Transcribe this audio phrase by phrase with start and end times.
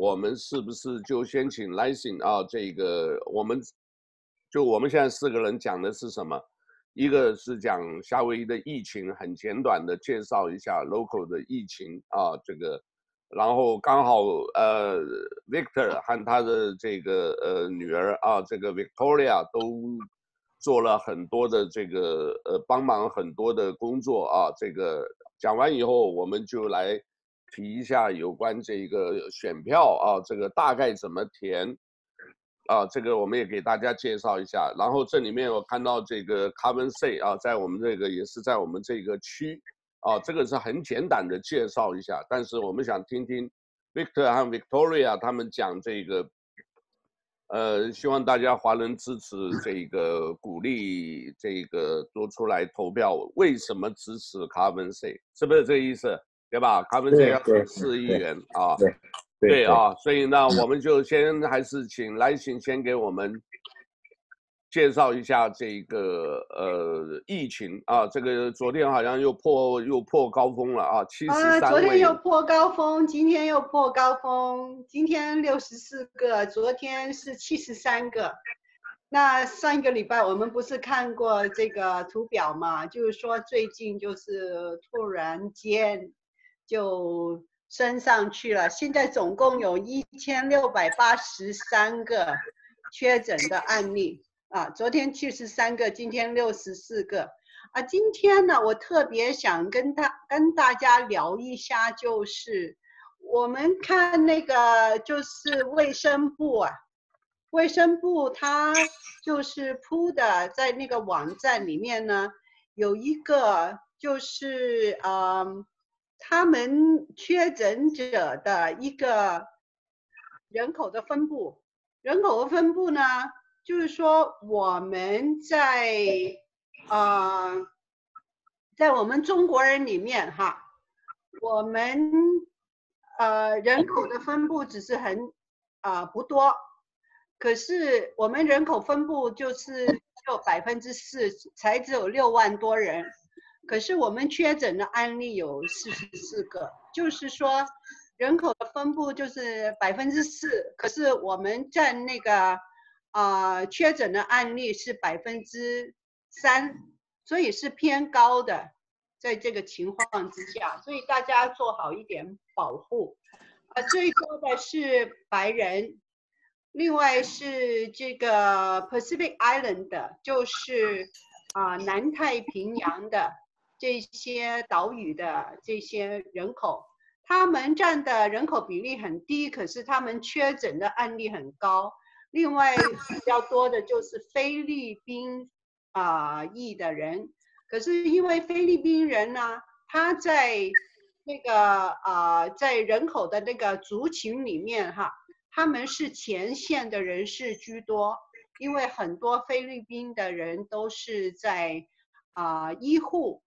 [0.00, 2.42] 我们是不是就先请 Lysing 啊？
[2.48, 3.60] 这个我们
[4.50, 6.40] 就我们现在四个人讲的是什么？
[6.94, 12.82] 一个是讲夏威夷的疫情，很简短的介绍一下 local 的疫情啊，这个，
[13.28, 14.22] 然后刚好
[14.54, 15.02] 呃
[15.52, 19.98] ，Victor 和他的这个呃女儿啊，这个 Victoria 都
[20.60, 25.06] 做了很多的这个呃帮忙很多的工作啊，这个
[25.38, 26.98] 讲完以后，我们就来
[27.50, 31.76] 提一下有关这个选票啊，这个大概怎么填。
[32.66, 34.72] 啊，这个我们也给大家介绍一下。
[34.78, 39.60] 然后这里面我看到这个 Carbon Safe 啊，在我们这个也是在我们这个区，
[40.00, 42.24] 啊，这个是很简短的介绍一下。
[42.28, 43.50] 但是我们想听听
[43.92, 46.30] Victor 和 Victoria 他们讲这个，
[47.48, 53.16] 呃，希望大家华人支持这个，鼓励这个多出来投票。
[53.34, 55.20] 为什么支持 Carbon Safe？
[55.34, 56.16] 是不是这个意思？
[56.50, 58.76] 对吧？Carbon Safe 要四亿元啊。
[58.76, 58.94] 对。
[59.42, 63.40] 对啊，所以呢，我们就先还是请来请先给我们
[64.70, 78.30] 介绍一下这个呃疫情啊，这个昨天好像又破又破高峰了啊，七十三昨天又破高峰，今天又破高峰，今天六十四个，昨天是七十三个。
[79.08, 82.86] 那上一个礼拜我们不是看过这个图表嘛？
[82.86, 86.12] 就是说最近就是突然间
[86.70, 87.44] 就。
[87.72, 92.36] 升上去了，现在总共有一千六百八十三个
[92.92, 97.30] 确诊的案例啊，昨天七十三个，今天六十四个
[97.70, 97.80] 啊。
[97.82, 102.76] 今天呢，我特别想跟他跟大家聊一下，就是
[103.20, 106.72] 我们看那个就是卫生部啊，
[107.50, 108.74] 卫生部它
[109.24, 112.32] 就是铺的在那个网站里面呢，
[112.74, 115.64] 有一个就是嗯。
[116.20, 119.48] 他们确诊者的一个
[120.48, 121.60] 人口的分布，
[122.02, 123.00] 人口的分布呢，
[123.64, 126.36] 就是说我们在
[126.88, 127.54] 啊、
[128.76, 130.62] 在我们中国人里面哈，
[131.40, 132.12] 我们
[133.18, 135.18] 呃人口的分布只是很
[135.80, 136.54] 啊、不多，
[137.38, 139.86] 可是我们人口分布就是
[140.28, 143.10] 有百分之四，才只有六万多人。
[143.70, 147.64] 可是我们确诊的案例有四十四个，就是说
[148.16, 152.58] 人口的分布就是百分之四，可是我们占那个
[153.12, 155.94] 啊、确诊的案例是百分之
[156.30, 156.80] 三，
[157.24, 158.72] 所以是偏高的，
[159.20, 163.16] 在这个情况之下，所以大家做好一点保护。
[163.68, 166.00] 啊、最多的是白人，
[166.72, 171.08] 另外是这个 Pacific Island 的，就是
[171.52, 173.30] 啊、南太平洋的。
[173.80, 176.84] 这些岛屿的这些人口，
[177.24, 181.90] 他们占的人口比例很低，可是他们确诊的案例很高。
[182.30, 185.50] 另外比较多的就是菲律宾
[185.92, 187.32] 啊裔的人，
[187.68, 190.58] 可是因为菲律宾人呢，他在
[191.24, 195.10] 那个啊在人口的那个族群里面哈，
[195.50, 198.18] 他们是前线的人士居多，
[198.58, 201.86] 因为很多菲律宾的人都是在
[202.34, 203.42] 啊医护。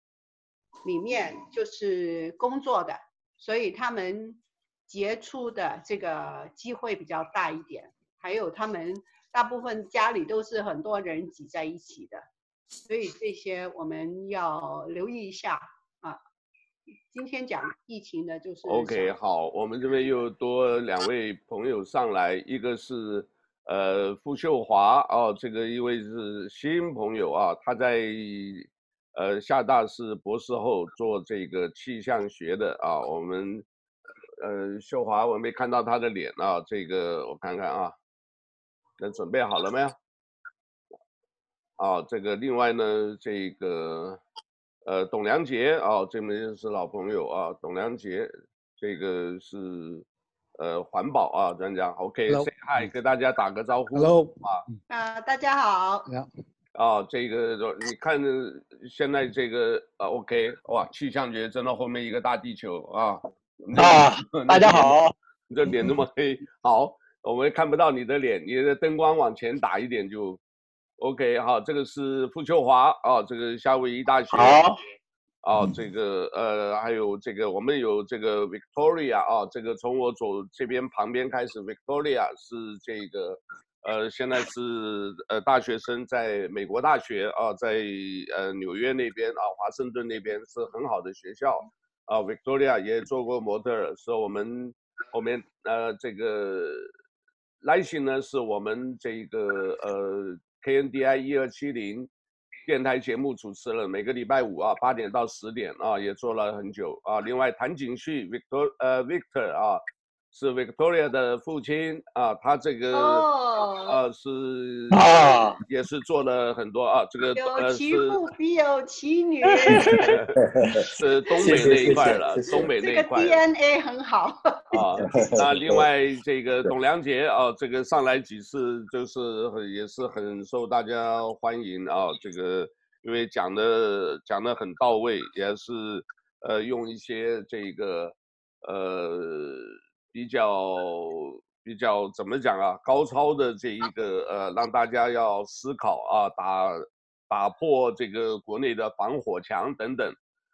[0.85, 2.94] 里面就是工作的，
[3.38, 4.38] 所以他们
[4.85, 7.94] 杰出的这个机会比较大一点。
[8.17, 8.94] 还有他们
[9.31, 12.17] 大部分家里都是很多人挤在一起的，
[12.67, 15.59] 所以这些我们要留意一下
[16.01, 16.17] 啊。
[17.12, 18.67] 今天讲疫情的就是。
[18.67, 23.25] OK，好，我们这边又多两位朋友上来，一个是
[23.67, 28.12] 呃傅秀华哦，这个一位是新朋友啊，他在。
[29.16, 33.00] 呃，厦大是博士后做这个气象学的啊。
[33.00, 33.63] 我们，
[34.41, 36.59] 呃，秀华，我没看到他的脸啊。
[36.66, 37.94] 这个我看看啊，
[39.00, 39.88] 那准备好了没有？
[41.75, 44.19] 啊，这个另外呢，这个，
[44.85, 47.53] 呃，董良杰啊，这边是老朋友啊。
[47.62, 48.28] 董良杰，
[48.75, 50.03] 这个是
[50.59, 51.90] 呃环保啊专家。
[51.91, 53.95] OK，Say hi，跟大家打个招呼。
[53.95, 54.33] Hello，
[54.88, 56.04] 啊，大家好。
[56.73, 58.19] 啊，这个你看
[58.89, 63.21] 现在这个啊，OK，哇，气象局真到后面一个大地球啊
[63.77, 64.15] 啊，
[64.47, 65.15] 大家好，
[65.47, 66.91] 你这脸那么黑，好，
[67.21, 70.39] 我们看不到你的脸，你的灯光往前打一点就
[70.97, 74.75] OK，好，这个是傅秋华啊，这个夏威夷大学，好，
[75.41, 83.37] 啊，这个呃，还有这个我们有这个 Victoria 啊，这个从我左这边旁边开始，Victoria 是这个。
[83.85, 84.62] 呃，现在是
[85.27, 87.83] 呃大学生，在美国大学啊，在
[88.33, 91.59] 呃纽约那边啊，华盛顿那边是很好的学校
[92.06, 92.19] 啊。
[92.19, 94.74] Victoria 也做过模特，是我们
[95.12, 96.65] 后面呃这个
[97.63, 99.39] 来信呢是我们这个
[99.81, 102.07] 呃 KNDI 一二七零
[102.65, 107.19] 电台节目主持人，每个礼拜五啊八点到十点啊也做了很久啊。
[107.19, 109.77] 另外谭景旭 Victor 呃 Victor 啊。
[110.35, 113.77] 是 Victoria 的父亲啊，他这个、oh.
[113.88, 119.44] 呃是啊，也是做了很多啊，这个有其父必有其女，
[120.81, 123.21] 是东北那一块了，东北那一块。
[123.21, 124.97] 这个 DNA 很好啊。
[125.38, 129.19] 那另外这个董良杰啊，这个上来几次就是
[129.71, 132.68] 也是很受大家欢迎啊，这个
[133.03, 135.71] 因为讲的讲的很到位，也是
[136.47, 138.12] 呃用一些这个
[138.68, 139.59] 呃。
[140.13, 140.77] 比较
[141.63, 142.77] 比较怎么讲啊？
[142.86, 146.69] 高超的这一个呃，让大家要思考啊，打
[147.27, 150.13] 打破这个国内的防火墙等等。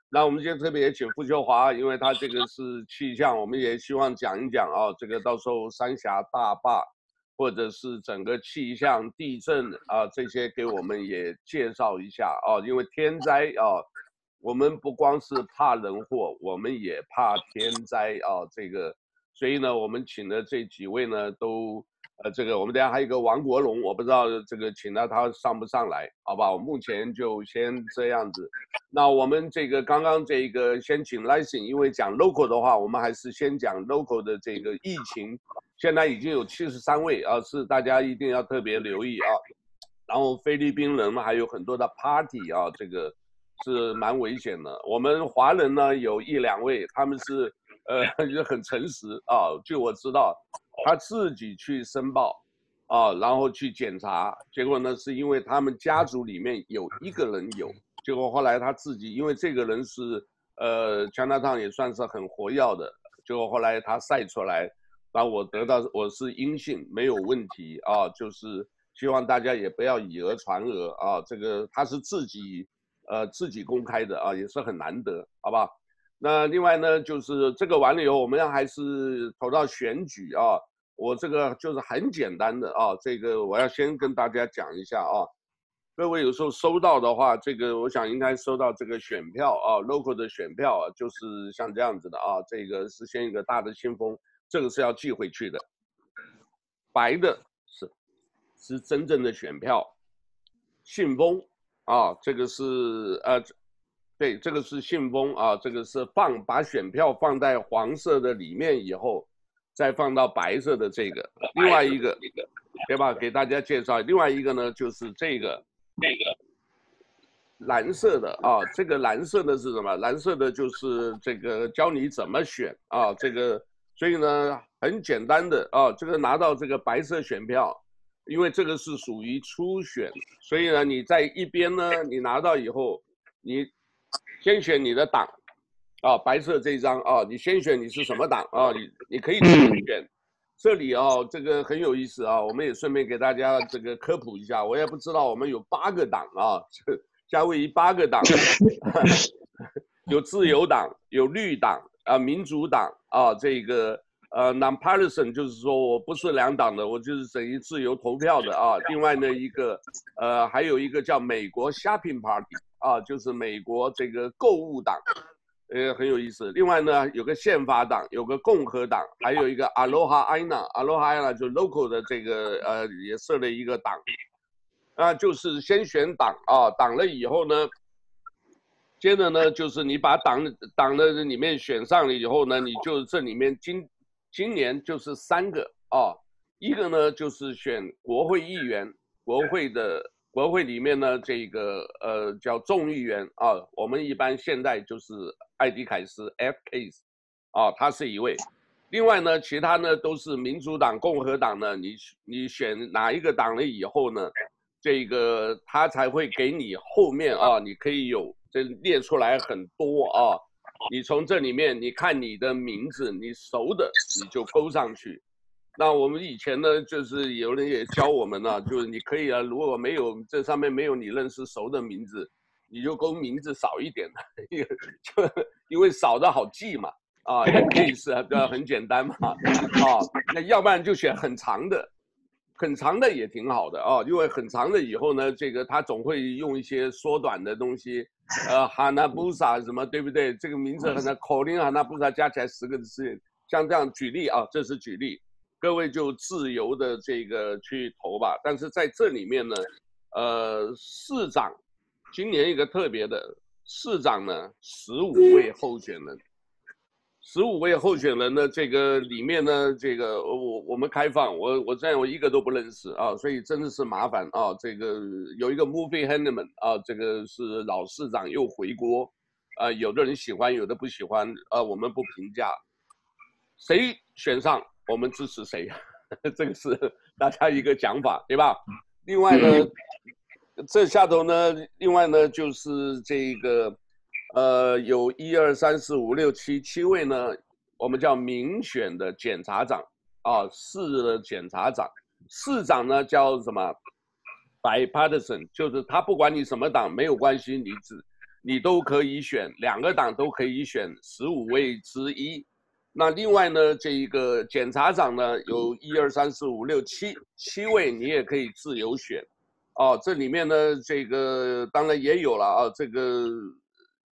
[0.09, 6.81] 那我们今天特别也请傅秋华，因为他这个是气象，我们也希望讲一讲啊，这个到时候三峡大坝
[7.37, 13.83] 或者是整个气象、地震啊这些给我们也介绍一下啊，因为天灾啊，
[14.39, 18.95] 我们不光是怕人祸，我们也怕天灾啊，这个。
[19.39, 21.81] 所以呢，我们请的这几位呢，都，
[22.25, 26.51] 呃，这个我们等下还有一个王国龙，我不知道这个请到他上不上来，好吧？
[26.51, 28.49] 我目前就先这样子。
[28.89, 35.39] 那我们这个刚刚这个先请 License，因为讲 local 的话，我们还是先讲 local 的这个疫情。
[35.77, 39.27] 现在已经有七十三位啊，是大家一定要特别留意啊。
[40.05, 43.09] 然后菲律宾人还有很多的 party 啊，这个
[43.63, 44.77] 是蛮危险的。
[44.85, 47.49] 我们华人呢有一两位，他们是。
[47.89, 50.37] 呃， 就很诚实啊，据我知道，
[50.85, 52.35] 他自己去申报，
[52.85, 57.67] 啊，然后去检查，结果呢，是因为他们家族里面有一个人有，
[58.05, 60.01] 结果后来他自己，因为这个人是
[60.57, 62.93] 呃，Chinatown 也算是很活跃的，
[63.25, 64.69] 结果后来他晒出来，
[65.11, 72.67] 把我得到我是阴性，没有问题啊，就是希望大家也不要以讹传讹啊，这个他是自己
[73.07, 75.67] 呃自己公开的啊，也是很难得，好吧？
[76.21, 80.59] 那另外呢，就是这个完了以后，我们要还是投到选举啊。
[80.97, 85.23] 我这个就是很简单的啊，这个我要先跟大家讲一下啊。
[85.95, 92.43] 各位有时候收到的话，这个我想应该收到这个选票啊，local 的选票啊，就是像这样子的啊。
[92.49, 94.19] 这个是先一个大的信封，
[94.49, 95.57] 这个是要寄回去的。
[96.91, 97.91] 白的是
[98.57, 99.85] 是真正的选票，
[100.83, 101.41] 信封
[101.85, 103.41] 啊，这个是呃。
[104.19, 109.25] 对，这个是信封啊，这个是放把选票放在黄色的里面以后，
[109.73, 111.27] 再放到白色的这个。
[111.55, 112.15] 另外一个，
[112.89, 113.13] 对吧？
[113.13, 114.01] 给大家介绍。
[114.01, 115.63] 另外一个呢，就是这个，
[116.01, 116.37] 这个
[117.59, 119.95] 蓝色的啊，这个蓝色的是什么？
[119.95, 123.63] 蓝色的就是这个教你怎么选啊，这个
[123.95, 127.73] 所以呢很简单的啊，这个拿到这个白色选票，
[128.25, 130.11] 因为这个是属于初选，
[130.41, 133.01] 所以呢你在一边呢，你拿到以后，
[133.39, 133.65] 你。
[134.41, 135.27] 先选你的党，
[136.01, 138.71] 啊，白色这一张啊，你先选你是什么党啊？
[138.71, 140.09] 你你可以选，
[140.57, 146.63] 这里啊，这个很有意思啊，我们也顺便给大家这个科普一下，我也不知道我们有八个党啊，
[147.29, 148.21] 夏威夷八个党，
[150.09, 154.01] 有自由党，有绿党啊，民主党啊，这个
[154.31, 158.77] 呃，nonpartisan 就是说我不是两党的，我就是等于自由投票的啊。
[158.87, 159.79] 另外呢，一个
[160.15, 162.55] 呃，还有一个叫美国 shopping party。
[162.79, 164.97] 啊，就是美国这个购物党，
[165.73, 166.51] 呃，很有意思。
[166.53, 173.93] 另外呢，有个宪法党，有个共和党，还有一个 Aloha Aina，Aloha Aina 就 local 的这个呃，也设了一个党。
[174.95, 177.69] 啊，就是先选党啊，党了以后呢，
[178.97, 180.43] 接着呢，就是你把党
[180.75, 183.87] 党的里面选上了以后呢，你就这里面今
[184.31, 186.15] 今年就是三个啊，
[186.59, 188.93] 一个呢就是选国会议员，
[189.25, 190.01] 国会的。
[190.31, 195.13] 国会里面呢，这个呃叫众议员啊，我们一般现在就是
[195.57, 196.99] 艾迪凯斯 F case，
[197.51, 198.35] 啊，他是一位。
[198.91, 201.95] 另外呢，其他呢都是民主党、共和党呢，你
[202.25, 204.31] 你选哪一个党了以后呢，
[204.81, 210.37] 这个他才会给你后面啊，你可以有这列出来很多啊，
[210.91, 215.21] 你从这里面你看你的名字，你熟的你就勾上去。
[215.79, 222.29] 那我们以前呢，就是有人也教我们呢，就是你可以啊，如果没有这上面没有你认识熟的名字，
[222.67, 224.19] 你就勾名字少一点的，
[225.01, 225.23] 就
[225.69, 226.89] 因为少的好记嘛，
[227.23, 228.45] 啊，也可以是啊，对吧？
[228.49, 230.03] 很简单嘛，啊，
[230.35, 231.89] 那要不然就选很长的，
[232.57, 238.05] 很长的也挺好的啊，因为很长的以后呢，这个他总会用一些缩短的东西，
[238.49, 240.35] 呃，哈纳布萨什么，对不对？
[240.35, 243.17] 这个名字很难，口令哈纳布萨加起来十个字。
[243.47, 245.19] 像这样举例啊，这是举例，
[245.59, 248.39] 各位就自由的这个去投吧。
[248.43, 249.55] 但是在这里面呢，
[250.15, 251.53] 呃，市长
[252.13, 256.17] 今年一个特别的市长呢，十五位候选人。
[257.21, 264.55] 十五位候选人呢，这个里面呢，这个我我们开放，我我这样我一个都不认识啊，所以真的是麻烦啊。
[264.59, 264.99] 这个
[265.37, 269.11] 有一个 Mufi Hannemann 啊，这个是老市长又回锅，
[269.59, 272.49] 啊，有的人喜欢，有的不喜欢，啊，我们不评价，
[273.57, 274.59] 谁选上
[274.89, 275.69] 我们支持谁，
[276.35, 276.77] 这个是
[277.17, 278.55] 大家一个讲法，对吧？
[279.05, 279.67] 另外呢，
[280.67, 283.75] 这下头呢，另外呢就是这个。
[284.35, 287.35] 呃，有一二三四五六七七位呢，
[287.77, 289.83] 我们叫民选的检察长
[290.21, 291.89] 啊，市的检察长，
[292.29, 293.73] 市长呢叫什么
[294.61, 297.95] ？Bipartisan，就是他不管你什么党没有关系，你只
[298.43, 302.45] 你都可以选，两个党都可以选十五位之一。
[302.99, 309.23] 那另外呢，这一个检察长呢，有一二三四五六七七位，你也可以自由选。
[309.75, 313.29] 哦，这里面呢，这个当然也有了啊，这个。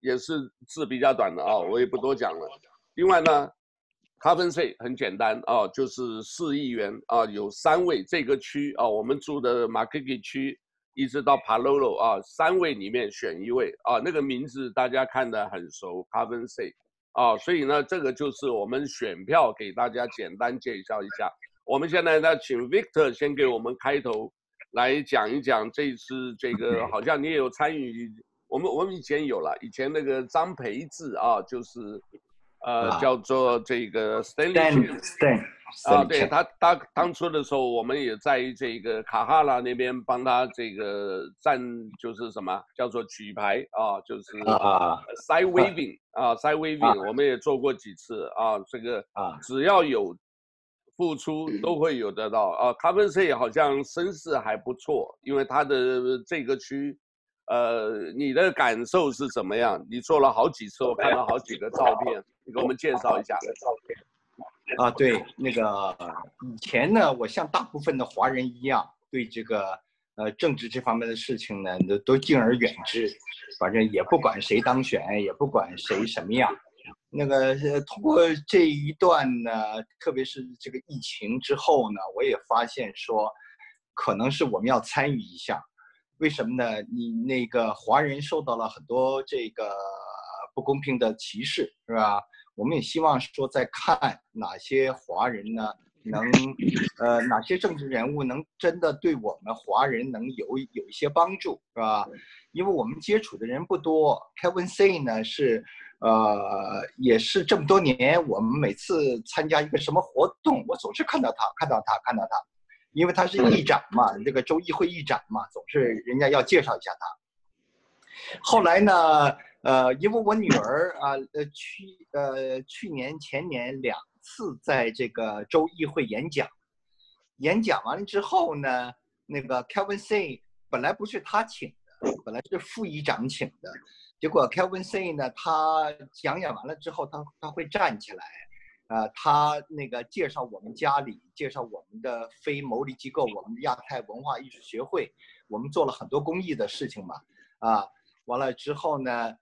[0.01, 0.34] 也是
[0.67, 2.48] 字比较短的啊，我也不多讲了。
[2.94, 3.50] 另外呢
[4.22, 10.58] ，carbon C 很简单啊，就是四亿元啊，有三位这个区啊，我们住的马可基区
[10.94, 16.72] 一直到帕罗罗啊，三位里面选一位啊，那个名字大家看得很熟，carbon C
[17.17, 21.27] 啊，所以呢，这个就是我们选票给大家简单介绍一下。
[21.65, 24.31] 我们现在呢，请 Victor 先给我们开头
[24.74, 28.07] 来讲一讲这次这个，好像你也有参与。
[28.47, 31.79] 我们我们以前有了，以前那个张培智啊，就是，
[32.67, 35.41] 呃，啊、叫做这个 Stanley Stan
[35.86, 41.62] 啊，对他他当初的时候，我们也在这个卡哈拉那边帮他这个站，
[41.97, 44.24] 就是什么叫做举牌啊，就是
[45.25, 50.13] side waving 啊 side waving，我们也做过几次啊，这个啊，只要有
[50.97, 52.75] 付出都会有得到啊。
[52.79, 57.00] 他们这也好像身世还不错，因为他的这个区。
[57.47, 59.85] 呃，你的感受是怎么样？
[59.89, 63.37] 你做了好几次，我看了好几个照片，你给我们介绍一下。
[63.39, 63.97] 照片
[64.77, 65.97] 啊，对，那个
[66.53, 69.79] 以前呢，我像大部分的华人一样，对这个
[70.15, 73.09] 呃政治这方面的事情呢，都都敬而远之，
[73.59, 76.53] 反正也不管谁当选，也不管谁什么样。
[77.09, 79.51] 那个通过这一段呢，
[80.01, 83.31] 特别是这个疫情之后呢，我也发现说，
[83.93, 85.63] 可能是我们要参与一下。
[86.19, 86.81] 为什么呢？
[86.93, 89.71] 你那个华人受到了很多这个
[90.55, 92.21] 不公平的歧视，是吧？
[92.55, 95.71] 我们也希望说，在看哪些华人呢，
[96.03, 96.24] 能，
[97.00, 102.07] 呃，哪些政治人物能真的对我们华人能有有一些帮助，是吧？
[102.51, 104.19] 因为我们接触的人不多。
[104.41, 105.63] Kevin C 呢是，
[106.00, 112.38] 呃，也是这么多年，我们每次参加一个什么活动，我总是看到他，看到他，看到他。
[112.94, 118.39] 因为他是议长嘛，这个州议会议长嘛，总是人家要介绍一下他。
[118.41, 126.48] 后来呢，呃，因为我女儿啊，呃，去呃去年前年两次在这个州议会演讲，
[127.38, 128.91] 演讲完了之后呢，
[129.25, 131.75] 那个 Kevin C 本来不是他请的，
[132.25, 133.72] 本来是副议长请的，
[134.20, 138.25] 结果 Kevin C 呢，他讲演完了之后，他他会站起来。
[138.88, 145.13] 呃，他那个介绍我们家里，介绍我们的非牟利机构，我们亚太文化艺术学会，
[145.48, 147.15] 我们做了很多公益的事情嘛，
[147.60, 147.86] 啊，
[148.25, 149.38] 完了之后呢，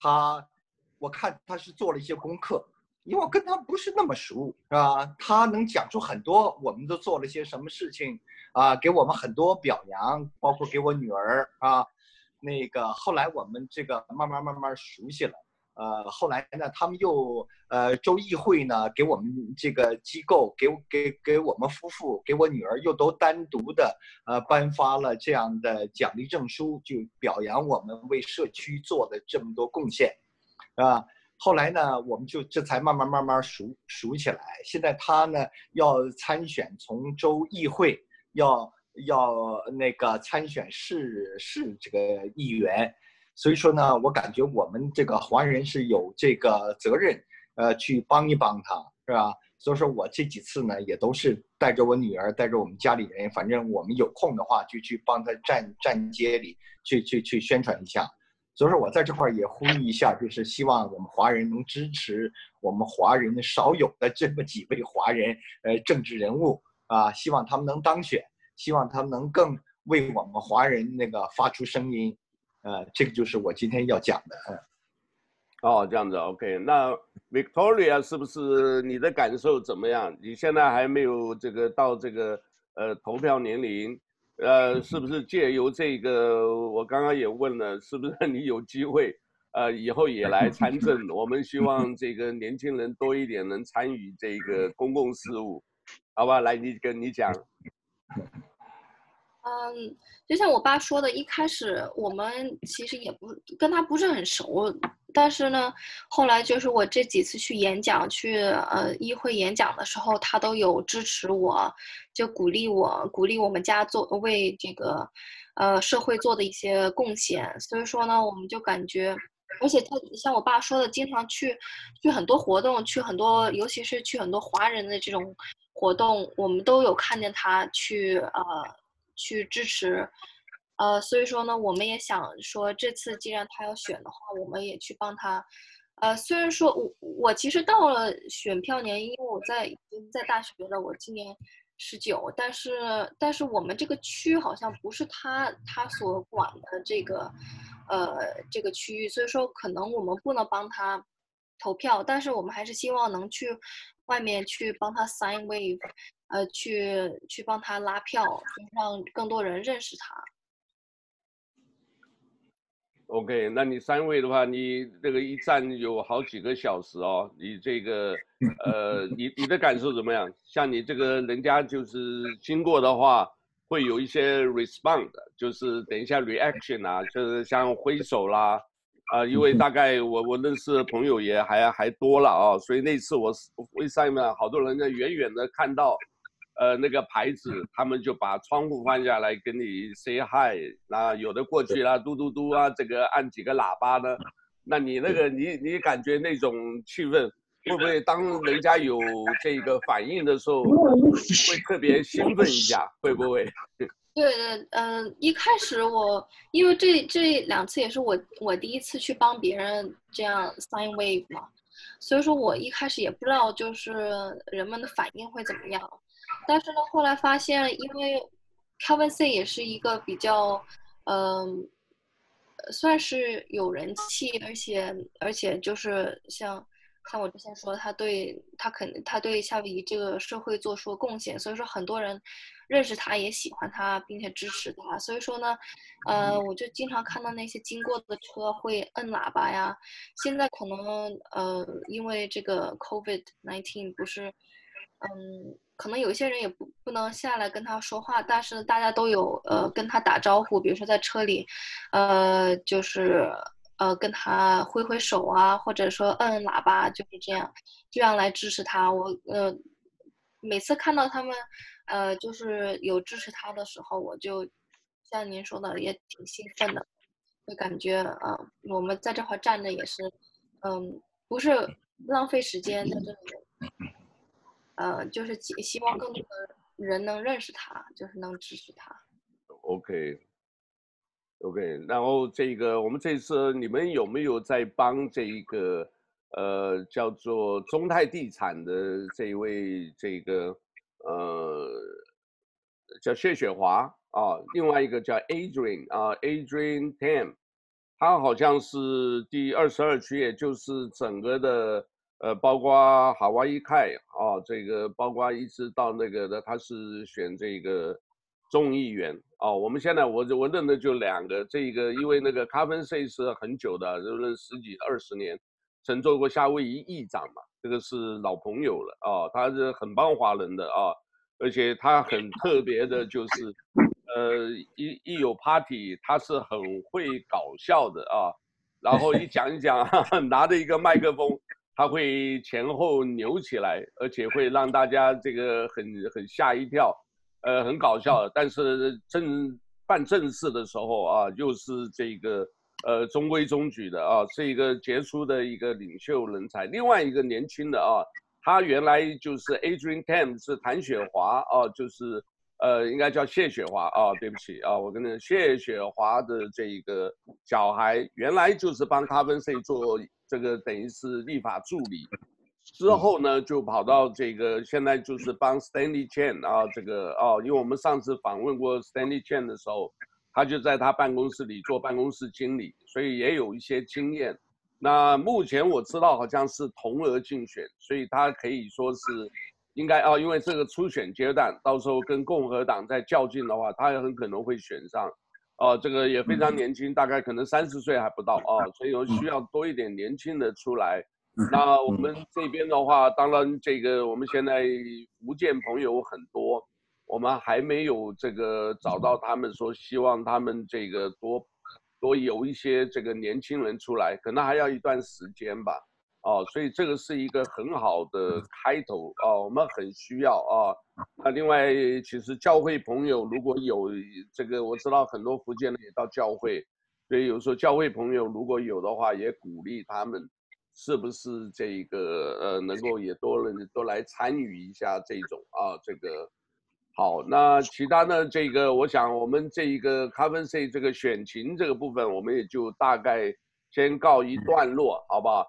[0.00, 0.48] 他，
[0.98, 2.66] 我看他是做了一些功课，
[3.04, 5.14] 因为我跟他不是那么熟，是吧？
[5.18, 8.18] 他能讲出很多，我们都做了些什么事情，
[8.52, 11.86] 啊，给我们很多表扬，包括给我女儿啊，
[12.40, 15.34] 那个后来我们这个慢慢慢慢熟悉了。
[15.76, 30.10] 呃，后来呢，他们又呃州议会呢，给我们这个机构，给给给我们夫妇，给我女儿又都单独的呃颁发了这样的奖励证书，就表扬我们为社区做的这么多贡献，
[30.76, 31.04] 啊，
[31.36, 34.40] 后来呢，我们就这才慢慢慢慢熟熟起来。
[34.64, 38.02] 现在他呢要参选从州议会，
[38.32, 38.72] 要
[39.06, 42.94] 要那个参选市市这个议员。
[43.36, 47.22] 所以说呢，我感觉我们这个华人是有这个责任，
[47.56, 48.74] 呃，去帮一帮他，
[49.06, 49.32] 是吧？
[49.58, 58.08] 所以说我这几次呢，也都是带着我女儿，带着我们家里人，反正我们有空的话，就去帮他站站街里，去去去宣传一下。
[58.54, 68.22] 所以说我在这块也呼吁一下，就是希望我们华人能支持我们华人少有的这么几位华人，呃，政治人物啊，希望他们能当选，
[68.56, 72.16] 希望他们能更为我们华人那个发出声音。
[72.66, 74.36] 呃，这个就是我今天要讲的。
[75.62, 76.58] 哦，这样子，OK。
[76.58, 76.90] 那
[77.30, 80.14] Victoria 是不是你的感受怎么样？
[80.20, 82.40] 你现在还没有这个到这个
[82.74, 83.98] 呃投票年龄，
[84.42, 89.14] 呃，是不是借由这个，我刚刚也问了，是不是 你有机会，
[89.52, 91.08] 呃，以后也来参政？
[91.08, 95.62] 我们希望这个年轻人多一点能参与这个公共事务，
[96.14, 96.40] 好吧？
[96.40, 97.32] 来，你跟你讲。
[99.46, 104.74] 嗯，就像我爸说的，一开始我们其实也不跟他不是很熟，
[105.14, 105.72] 但是呢，
[106.08, 111.72] 后来就是我这几次去演讲，去呃议会演讲的时候，他都有支持我，
[112.12, 115.08] 就鼓励我，鼓励我们家做为这个
[115.54, 117.48] 呃社会做的一些贡献。
[117.60, 119.16] 所以说呢，我们就感觉，
[119.60, 121.56] 而且他像我爸说的，经常去
[122.02, 125.22] 去很多活动，去很多，尤其是去很多华人的这种
[125.72, 128.42] 活动，我们都有看见他去呃。
[129.16, 130.08] 去支持，
[130.76, 135.44] 呃，所以说呢，我们也想说，这次既然他要选的话，我们也去帮他。
[136.02, 141.34] 呃，虽然说我我其实到了选票年，因为我在已经在大学了，我今年
[141.78, 142.70] 十九，但是
[143.18, 147.32] 但是我们这个区好像不是他他所管的这个
[147.88, 148.18] 呃
[148.50, 151.02] 这个区域，所以说可能我们不能帮他
[151.58, 153.48] 投票，但是我们还是希望能去
[154.06, 155.78] 外面去帮他 sign wave。
[156.28, 158.24] 呃，去去帮他拉票，
[158.74, 160.14] 让更多人认识他。
[163.08, 168.16] OK，那你三位的话，你这个一站有好几个小时哦，你这个
[168.64, 170.28] 呃，你你的感受怎么样？
[170.42, 171.98] 像你这个人家就是
[172.42, 173.24] 经过的话，
[173.68, 178.60] 会有一些 respond，就是等一下 reaction 啊，就是像挥手啦，
[179.12, 183.32] 啊、因为大概我我认识的朋友也还还多了啊、所以那次我
[183.72, 185.96] 挥上面好多人在远远的看到。
[186.58, 190.56] 呃，那个牌子， 他们就把窗户放下来跟你 say hi，
[190.88, 194.16] 那有的过去啦，嘟嘟嘟啊，这个按几个喇叭呢？
[194.64, 196.52] 那你那个你你感觉那种
[196.84, 197.30] 气氛，
[197.64, 198.98] 会不会当人家有
[199.42, 202.90] 这个反应的时候，会特别兴奋一下？
[203.00, 203.44] 会不会？
[203.78, 211.46] 对对，嗯、呃，一开始我因为这这两次也是我我第一次去帮别人这样 sign wave 嘛，
[212.00, 213.92] 所以说我一开始也不知道就是
[214.50, 215.86] 人们的反应会怎么样。
[216.46, 218.22] 但是呢，后来发现，因为
[218.80, 220.62] Calvin C 也是一个比较，
[221.04, 221.68] 嗯、
[222.72, 226.64] 算是有人气，而且而且就是像
[227.10, 232.20] 像我之前说，他对他肯他对夏威夷这个社会做出了贡献，所以说很多人
[232.68, 234.98] 认识他，也喜欢他，并且支持他。
[234.98, 235.56] 所以说呢，
[236.08, 239.76] 呃，我就经常看到那些经过的车会摁喇叭呀。
[240.22, 240.76] 现在可能
[241.30, 244.32] 呃，因为这个 COVID nineteen 不是，
[245.00, 245.58] 嗯。
[245.78, 251.46] 可能有些人也不不能下来跟他说话，但是大家都有呃跟他打招呼，比如说在车里，
[251.92, 253.30] 呃就是
[253.76, 257.52] 呃跟他挥挥手啊，或者说摁摁喇叭，就是这样，
[257.90, 258.90] 这样来支持他。
[258.90, 259.54] 我呃
[260.40, 261.36] 每次看到他们
[261.88, 264.48] 呃就是有支持他的时候，我就
[265.04, 266.86] 像您说的也挺兴奋的，
[267.46, 270.02] 就感觉呃我们在这块站着也是
[270.62, 271.54] 嗯不是
[272.08, 273.92] 浪费时间在这里。
[274.76, 276.28] 呃，就是希希望更多的
[276.76, 278.94] 人能认识他，就是能支持他。
[279.62, 285.90] OK，OK，然后这个我们这次你们有没有在帮这一个
[286.36, 290.54] 呃叫做中泰地产的这一位这个
[290.98, 291.70] 呃
[293.00, 297.34] 叫谢雪华啊，另外一个叫 Adrian 啊 Adrian Tam，
[297.98, 301.88] 他好像是第二十二区，也就是整个的。
[302.18, 307.94] 呃，包括哈瓦伊凯啊，这个包括一直到那个的，他是选这个
[308.50, 309.52] 众议员啊。
[309.52, 315.38] 我们现在我我认的就两个，这个因为那个卡芬塞是很久的，就是十几二十年，
[315.84, 319.28] 曾做过夏威夷议长嘛，这个是老朋友了啊。
[319.34, 320.94] 他是很帮华人的啊，
[321.38, 323.54] 而且他很特别的，就是
[324.16, 326.58] 呃一一有 party，他是很
[326.90, 328.32] 会搞笑的啊，
[328.80, 329.86] 然后一讲一讲，
[330.30, 331.38] 拿着一个麦克风。
[331.78, 335.84] 他会前后扭起来，而且会让大家这个很
[336.14, 336.90] 很吓一跳，
[337.42, 338.26] 呃，很搞笑。
[338.34, 342.48] 但是正办正事的时候啊，又是这个
[342.86, 346.64] 呃中规中矩的啊，是一个杰出的一个领袖人才。
[346.64, 348.00] 另外一个年轻的啊，
[348.40, 352.24] 他原来就是 Adrian Tam 是谭雪华啊，就是
[352.64, 357.12] 呃应该叫谢雪华啊，对不起啊，我跟那谢雪华的这个
[357.44, 359.98] 小孩原来就是帮 Calvin C 做。
[360.28, 362.06] 这个等于是立法助理，
[362.64, 369.92] 之后呢就跑到这个现在就是帮 Stanley Chen 啊，这个哦，因为我们上次访问过 Stanley Chen 的时候，
[370.32, 374.36] 他就在他办公室里做办公室经理，所以也有一些经验。
[374.78, 379.00] 那目前我知道好像是同额竞选，所以他可以说是
[379.74, 385.10] 应该啊，因为这个初选阶段，到时候跟共和党在较劲的话，他也很可能会选上。
[385.58, 391.02] 哦、啊，这个也非常年轻，大概可能三十岁还不到啊，所以我需要多一点年轻的出来。
[391.50, 394.64] 那我们这边的话，当然这个我们现在
[395.18, 396.62] 福建朋友很多，
[397.06, 401.46] 我们还没有这个找到他们说希望他们这个多
[402.00, 405.72] 多有一些这个年轻人出来，可能还要一段时间吧。
[406.22, 410.74] 哦，所以这个是一个很好的开头哦，我们很需要啊。
[411.16, 413.90] 那另外，其实教会朋友如果有
[414.32, 416.64] 这个，我知道很多福建人也到教会，
[417.08, 420.28] 所以有时候教会朋友如果有的话，也鼓励他们，
[420.74, 426.30] 是不是这个呃，能够也多人都来参与一下这种啊，这个
[426.94, 427.22] 好。
[427.26, 433.32] 那其他呢，这个我想我们这一个 conference 这个选情这个部分，我们也就大概
[433.70, 435.46] 先告一段落，好不好？